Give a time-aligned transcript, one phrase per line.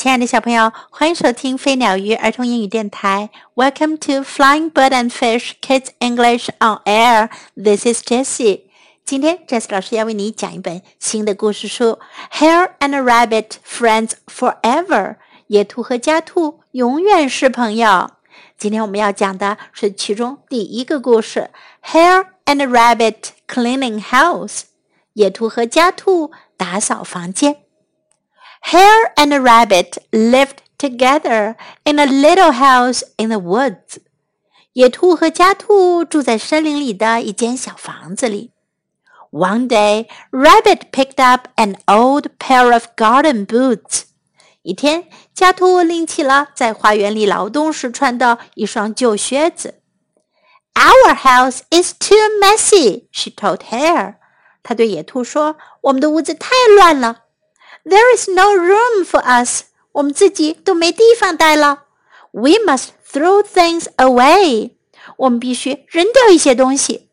[0.00, 3.28] 亲爱的小朋友，欢迎收听飞鸟鱼儿童英语电台。
[3.54, 7.28] Welcome to Flying Bird and Fish Kids English on Air.
[7.54, 8.62] This is Jessie.
[9.04, 11.98] 今天 Jessie 老师要为你讲一本新的故事书
[12.38, 14.86] 《Hare and Rabbit Friends Forever》。
[15.48, 18.12] 野兔和家兔永远是朋友。
[18.56, 21.50] 今天我们要讲的是其中第一个故事
[21.92, 24.60] 《Hare and Rabbit Cleaning House》。
[25.12, 27.58] 野兔和家兔打扫房间。
[28.61, 33.99] Hare and a rabbit lived together in a little house in the woods.
[34.73, 38.51] 野兔和家兔住在森林里的一间小房子里。
[39.31, 44.03] One day, Rabbit picked up an old pair of garden boots.
[44.63, 49.81] 一天，家兔拎起了在花园里劳动时穿的一双旧靴子。
[50.73, 54.15] Our house is too messy, she told Hare.
[54.63, 57.23] 她对野兔说：“我们的屋子太乱了。””
[57.83, 59.63] There is no room for us.
[59.93, 61.83] 我们自己都没地方待了。
[62.31, 64.71] We must throw things away.
[65.17, 67.09] 我们必须扔掉一些东西。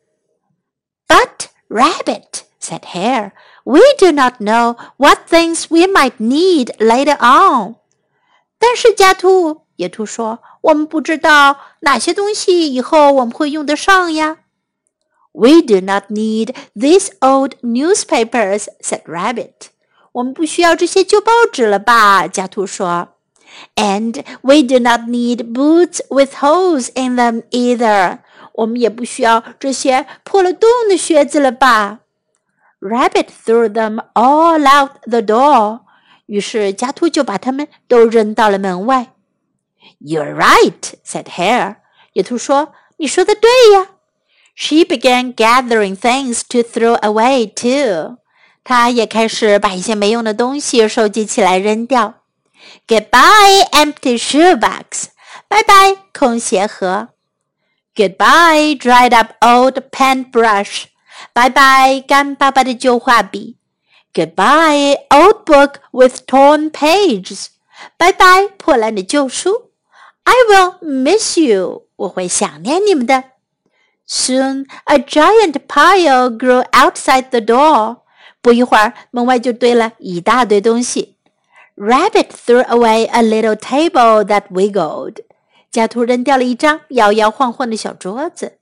[1.07, 3.31] But rabbit said hare,
[3.63, 7.75] we do not know what things we might need later on.
[8.57, 14.39] 但是家兔，野兔说，我们不知道哪些东西以后我们会用得上呀。
[15.31, 19.69] We do not need these old newspapers, said Rabbit.
[20.12, 22.26] 我们不需要这些旧报纸了吧？
[22.26, 23.08] 家兔说。
[23.74, 28.18] And we do not need boots with holes in them either。
[28.54, 32.00] 我们也不需要这些破了洞的靴子了吧
[32.80, 35.80] ？Rabbit threw them all out the door。
[36.26, 39.14] 于是家兔就把它们都扔到了门外。
[40.00, 41.76] You're right, said Hare。
[42.12, 43.88] 野兔说：“你说的对呀。”
[44.54, 48.18] She began gathering things to throw away too.
[48.67, 52.21] 他也开始把一些没用的东西收集起来扔掉。
[52.87, 55.05] Goodbye, empty shoebox。
[55.47, 57.09] 拜拜，空鞋盒。
[57.95, 60.85] Goodbye, dried up old paintbrush。
[61.33, 63.57] 拜拜，干巴巴的旧画笔。
[64.13, 67.47] Goodbye, old book with torn pages。
[67.97, 69.71] 拜拜，破烂的旧书。
[70.23, 71.87] I will miss you。
[71.97, 73.23] 我会想念你们的。
[74.07, 77.97] Soon, a giant pile grew outside the door.
[78.41, 81.17] 不一会儿，门外就堆了一大堆东西。
[81.75, 85.23] Rabbit threw away a little table that wiggled。
[85.71, 88.59] 家兔扔掉了一张摇摇晃晃的小桌子。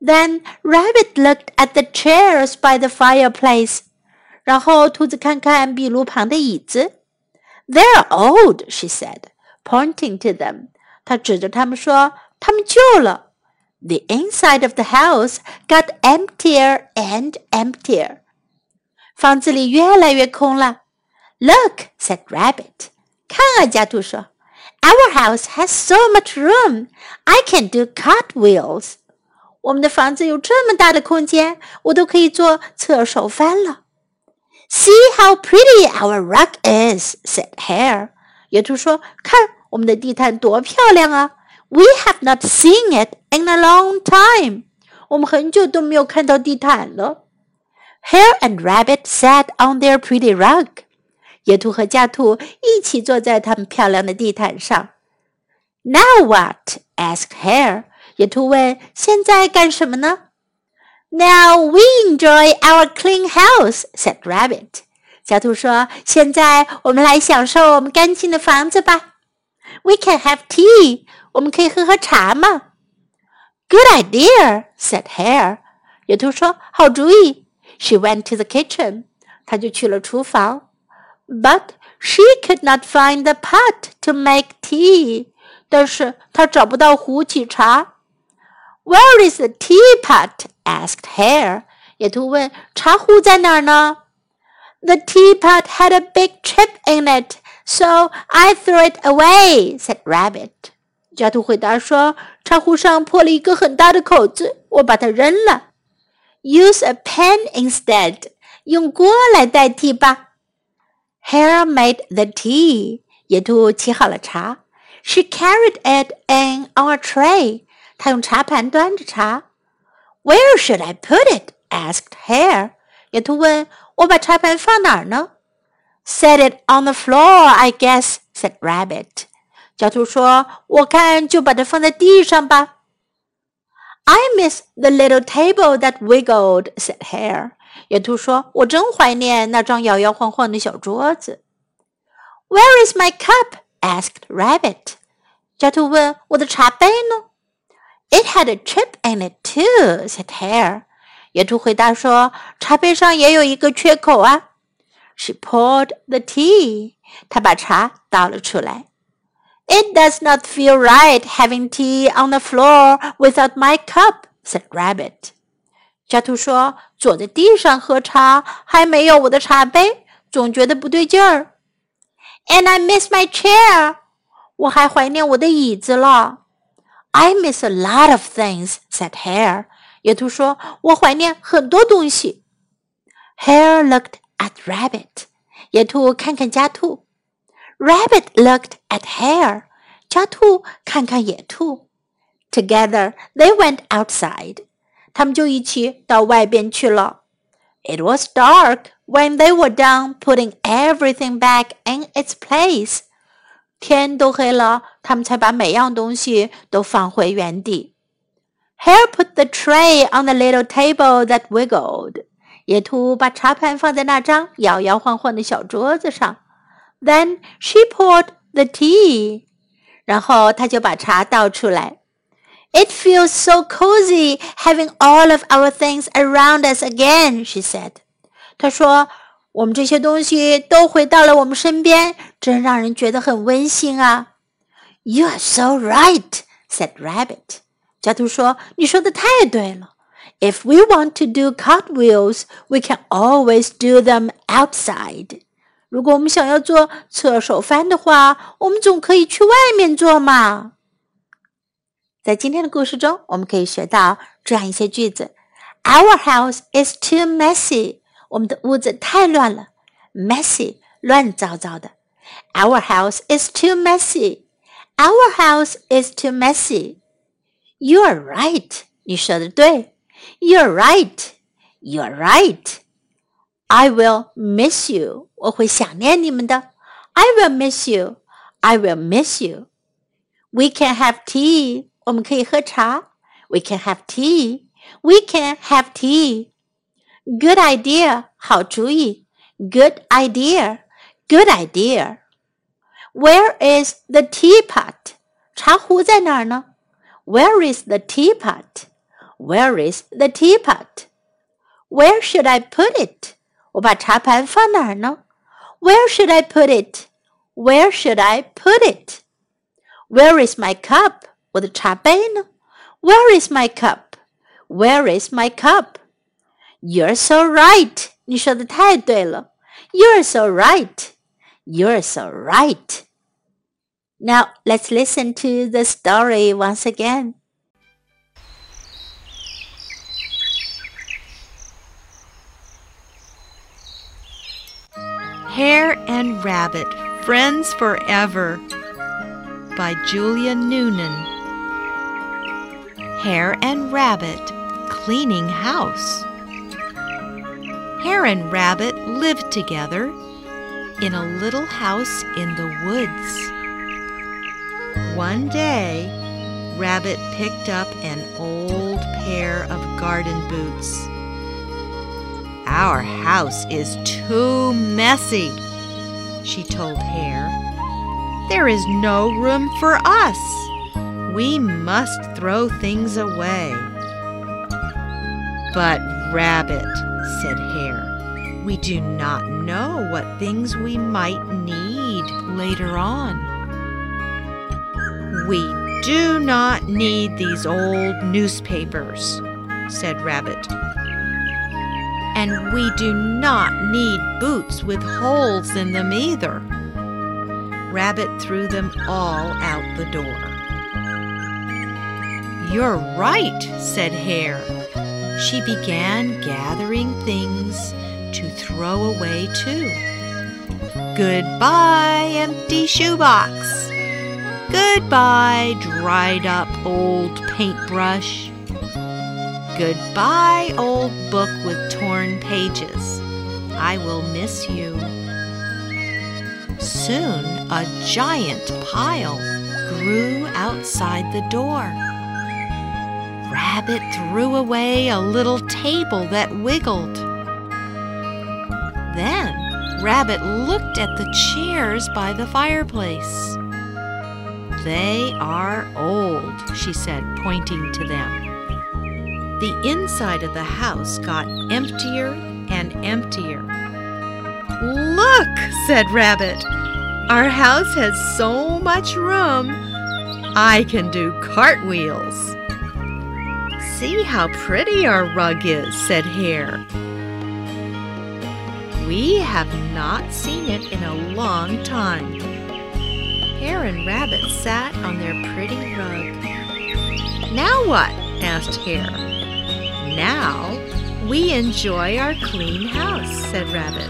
[0.00, 3.80] Then Rabbit looked at the chairs by the fireplace。
[4.42, 6.92] 然后兔子看看壁炉旁的椅子。
[7.68, 9.24] They're old, she said,
[9.64, 10.68] pointing to them。
[11.04, 13.32] 她指着它们说：“它们旧了。”
[13.86, 18.18] The inside of the house got emptier and emptier.
[19.20, 20.82] 房子里越来越空了。
[21.38, 22.88] Look, said Rabbit.
[23.28, 24.26] 看啊，家兔说，
[24.80, 26.88] Our house has so much room,
[27.24, 28.94] I can do cartwheels.
[29.62, 33.80] 我们的房子有这么大的空间，我都可以做侧手翻了。
[34.70, 38.10] See how pretty our rug is, said Hare.
[38.50, 39.40] 野兔说：“看，
[39.70, 41.32] 我们的地毯多漂亮啊！
[41.68, 44.62] We have not seen it in a long time.
[45.08, 47.24] 我们很久都没有看到地毯了。”
[48.01, 50.67] Hare and Rabbit sat on their pretty rug.
[51.45, 54.89] 野兔和家兔一起坐在他们漂亮的地毯上。
[55.83, 56.77] Now what?
[56.95, 57.85] asked Hare.
[58.17, 60.19] 野兔问：“现在干什么呢
[61.09, 64.81] ？”Now we enjoy our clean house," said Rabbit.
[65.23, 69.15] 小兔说：“现在我们来享受我们干净的房子吧。
[69.83, 71.05] We can have tea.
[71.33, 72.61] 我们可以喝喝茶吗
[73.69, 75.59] ？”Good idea," said Hare.
[76.05, 77.40] 野兔说：“好主意。”
[77.80, 79.04] She went to the kitchen.
[79.44, 80.68] 她就去了厨房。
[81.28, 85.26] But she could not find the pot to make tea.
[85.68, 87.94] 但是她找不到壶沏茶。
[88.84, 90.46] Where is the teapot?
[90.64, 91.62] asked Hare.
[91.98, 93.96] 野兔问：“茶壶在哪儿呢？”
[94.82, 100.50] The teapot had a big chip in it, so I threw it away," said Rabbit.
[101.16, 105.69] 家兔回答说：“茶壶上破了一个很大的口子，我把它扔了。”
[106.42, 108.30] Use a pan instead.
[108.64, 110.34] 用锅来代替吧。
[111.24, 113.02] Hare made the tea.
[113.26, 114.58] 野兔沏好了茶。
[115.02, 117.64] She carried it in on a tray.
[117.98, 119.44] 她用茶盘端着茶。
[120.22, 121.52] Where should I put it?
[121.70, 122.72] asked Hare.
[123.10, 123.66] 野兔问：“
[123.96, 125.30] 我把茶盘放哪儿呢？”
[126.06, 129.24] Set it on the floor, I guess," said Rabbit.
[129.78, 132.76] 小兔说：“我看就把它放在地上吧。””
[134.04, 137.52] I miss the little table that wiggled," said Hare.
[137.88, 141.42] 野兔说：“我真怀念那张摇摇晃晃的小桌子。”
[142.48, 143.58] Where is my cup?
[143.80, 144.94] asked Rabbit.
[145.58, 147.26] 小兔问：“我的茶杯呢？”
[148.10, 150.82] It had a chip in it too," said Hare.
[151.32, 154.50] 野兔回答说：“茶杯上也有一个缺口啊。”
[155.16, 156.94] She poured the tea.
[157.28, 158.86] 她把茶倒了出来。
[159.66, 165.30] It does not feel right having tea on the floor without my cup," said Rabbit.
[166.08, 171.54] 小兔说：“坐在地上喝茶，还没有我的茶杯，总觉得不对劲儿。”
[172.46, 173.96] And I miss my chair.
[174.54, 176.42] 我还怀念我的椅子了。
[177.10, 179.64] I miss a lot of things," said Hare.
[180.02, 182.44] 野兔说：“我怀念很多东西。”
[183.42, 185.24] Hare looked at Rabbit.
[185.72, 187.06] 野兔看看家兔。
[187.80, 189.64] Rabbit looked at Hare.
[190.08, 191.88] 家兔看看野兔。
[192.50, 194.64] Together they went outside.
[195.12, 197.22] 他们就一起到外边去了。
[197.82, 203.00] It was dark when they were done putting everything back in its place.
[203.78, 207.94] 天都黑了，他们才把每样东西都放回原地。
[208.78, 212.24] Hare put the tray on the little table that wiggled.
[212.64, 216.38] 野兔把茶盘放在那张摇摇晃晃的小桌子上。
[217.00, 219.46] Then she poured the tea.
[220.04, 221.98] 然后她就把茶倒出来。
[222.72, 227.92] It feels so cozy having all of our things around us again, she said.
[228.58, 229.08] 她说
[229.52, 234.34] 我们这些东西都回到了我们身边，真让人觉得很温馨啊。
[235.04, 237.60] You are so right," said Rabbit.
[238.02, 239.94] 小兔说：“你说的太对了。
[240.40, 245.40] If we want to do cartwheels, we can always do them outside.
[245.91, 250.71] 如果我们想要做侧手翻的话，我们总可以去外面做嘛。”
[252.23, 255.35] 在今天的故事中，我们可以学到这样一些句子
[255.83, 257.99] ：Our house is too messy.
[258.29, 259.67] 我们的屋子太乱了
[260.13, 261.91] ，messy 乱糟糟的。
[262.53, 264.43] Our house is too messy.
[264.95, 266.99] Our house is too messy.
[267.79, 268.71] You are right.
[269.03, 269.95] 你说的对。
[270.39, 271.31] You are right.
[271.79, 272.77] You are right.
[273.70, 275.28] I will miss you.
[275.34, 276.70] 我会想念你们的。
[277.12, 278.16] I will miss you.
[278.60, 279.66] I will miss you.
[280.50, 281.88] We can have tea.
[282.04, 283.12] 我们可以喝茶。
[283.48, 284.66] We can have tea.
[285.02, 286.50] We can have tea.
[287.24, 289.26] Good idea，好主意。
[289.58, 290.80] Good idea,
[291.28, 292.18] good idea.
[293.12, 295.14] Where is the teapot?
[295.56, 296.66] 茶壶在哪儿呢？
[297.24, 298.84] Where is the teapot?
[299.38, 301.06] Where is the teapot?
[301.88, 303.34] Where should I put it?
[303.72, 305.24] 我把茶盘放哪儿呢？
[305.80, 307.06] Where should I put it?
[307.54, 309.20] Where should I put it?
[310.08, 311.22] Where is my cup?
[311.52, 312.46] 我的茶杯呢？
[313.00, 314.16] Where is my cup?
[314.68, 315.98] Where is my cup?
[316.80, 318.08] You're so right.
[318.24, 319.52] 你说的太对了。
[319.92, 321.10] You're so right.
[321.64, 323.02] You're so right.
[324.18, 327.34] Now let's listen to the story once again.
[335.51, 336.87] Hare and Rabbit,
[337.25, 338.57] Friends Forever
[339.75, 341.11] by Julia Noonan.
[343.19, 344.39] Hare and Rabbit,
[344.89, 346.23] Cleaning House.
[348.01, 350.05] Hare and Rabbit lived together
[351.01, 353.51] in a little house in the woods.
[355.17, 356.07] One day,
[356.77, 361.09] Rabbit picked up an old pair of garden boots.
[362.81, 365.51] Our house is too messy,
[366.43, 367.47] she told Hare.
[368.49, 370.39] There is no room for us.
[371.35, 373.71] We must throw things away.
[375.75, 376.01] But
[376.33, 376.87] Rabbit,
[377.43, 378.63] said Hare.
[378.65, 382.25] We do not know what things we might need
[382.57, 383.37] later on.
[385.47, 385.59] We
[386.01, 389.39] do not need these old newspapers,
[389.87, 390.67] said Rabbit.
[392.35, 396.59] And we do not need boots with holes in them either.
[397.91, 400.37] Rabbit threw them all out the door.
[402.73, 404.63] You're right, said Hare
[405.41, 407.93] she began gathering things
[408.37, 409.89] to throw away too.
[411.17, 413.89] Goodbye, empty shoebox.
[414.71, 418.50] Goodbye, dried up old paintbrush.
[419.77, 423.19] Goodbye, old book with torn pages.
[423.73, 424.99] I will miss you.
[426.79, 429.37] Soon a giant pile
[429.89, 431.91] grew outside the door.
[433.51, 437.15] Rabbit threw away a little table that wiggled.
[439.15, 443.55] Then Rabbit looked at the chairs by the fireplace.
[444.83, 448.40] They are old, she said, pointing to them.
[449.61, 452.33] The inside of the house got emptier
[452.69, 453.61] and emptier.
[454.81, 456.65] Look, said Rabbit.
[457.29, 459.69] Our house has so much room,
[460.55, 462.55] I can do cartwheels.
[463.99, 466.83] See how pretty our rug is, said Hare.
[469.07, 472.39] We have not seen it in a long time.
[473.59, 476.33] Hare and Rabbit sat on their pretty rug.
[477.53, 478.09] Now what?
[478.41, 479.30] asked Hare.
[480.15, 480.77] Now
[481.27, 484.09] we enjoy our clean house, said Rabbit.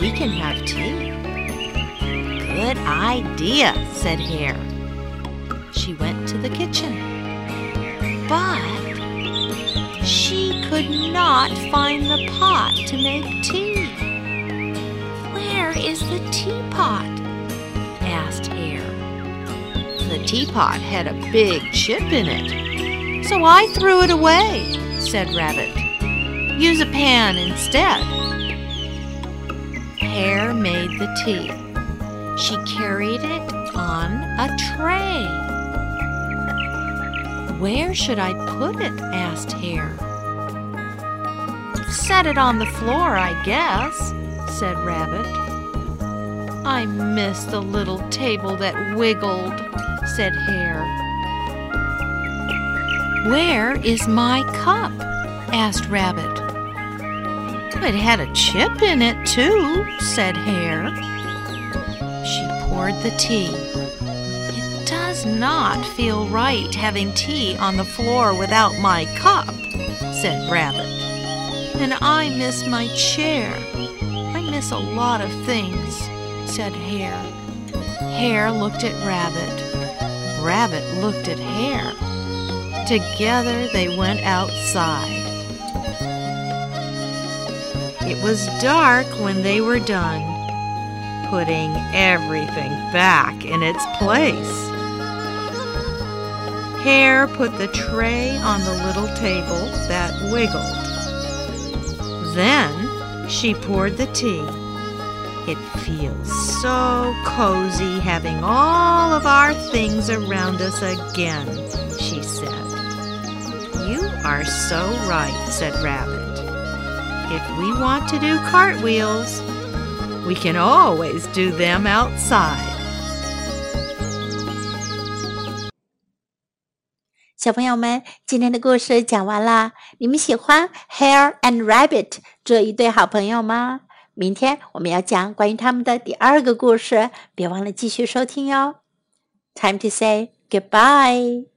[0.00, 1.10] We can have tea.
[2.54, 4.56] Good idea, said Hare.
[5.72, 6.92] She went to the kitchen.
[8.28, 8.78] But
[10.04, 13.86] she could not find the pot to make tea.
[15.32, 17.04] Where is the teapot?
[18.02, 18.82] asked Hare.
[20.08, 25.74] The teapot had a big chip in it, so I threw it away, said Rabbit.
[26.60, 28.02] Use a pan instead.
[29.98, 31.48] Hare made the tea.
[32.36, 35.26] She carried it on a tray.
[37.58, 38.98] Where should I put it?
[39.00, 39.96] asked Hare.
[41.90, 43.96] Set it on the floor, I guess,
[44.58, 45.26] said Rabbit.
[46.66, 49.58] I miss the little table that wiggled,
[50.16, 51.07] said Hare.
[53.26, 54.92] Where is my cup?
[55.52, 56.38] asked Rabbit.
[57.82, 60.88] It had a chip in it, too, said Hare.
[62.24, 63.50] She poured the tea.
[63.50, 69.48] It does not feel right having tea on the floor without my cup,
[70.14, 70.86] said Rabbit.
[71.80, 73.52] And I miss my chair.
[74.34, 75.96] I miss a lot of things,
[76.50, 77.22] said Hare.
[78.18, 80.44] Hare looked at Rabbit.
[80.44, 82.07] Rabbit looked at Hare.
[82.88, 85.12] Together they went outside.
[88.00, 90.22] It was dark when they were done,
[91.28, 94.68] putting everything back in its place.
[96.82, 100.64] Hare put the tray on the little table that wiggled.
[102.34, 104.42] Then she poured the tea.
[105.46, 111.46] It feels so cozy having all of our things around us again,
[114.27, 116.39] are so right, said Rabbit.
[117.31, 119.41] If we want to do cartwheels,
[120.27, 122.71] we can always do them outside.
[127.35, 129.73] 小朋友们，今天的故事讲完啦。
[129.97, 133.81] 你们喜欢 Hare and Rabbit 这一对好朋友吗？
[134.13, 138.75] 明天我们要讲关于他们的第二个故事，别忘了继续收听哟。
[139.55, 141.47] Time to say goodbye.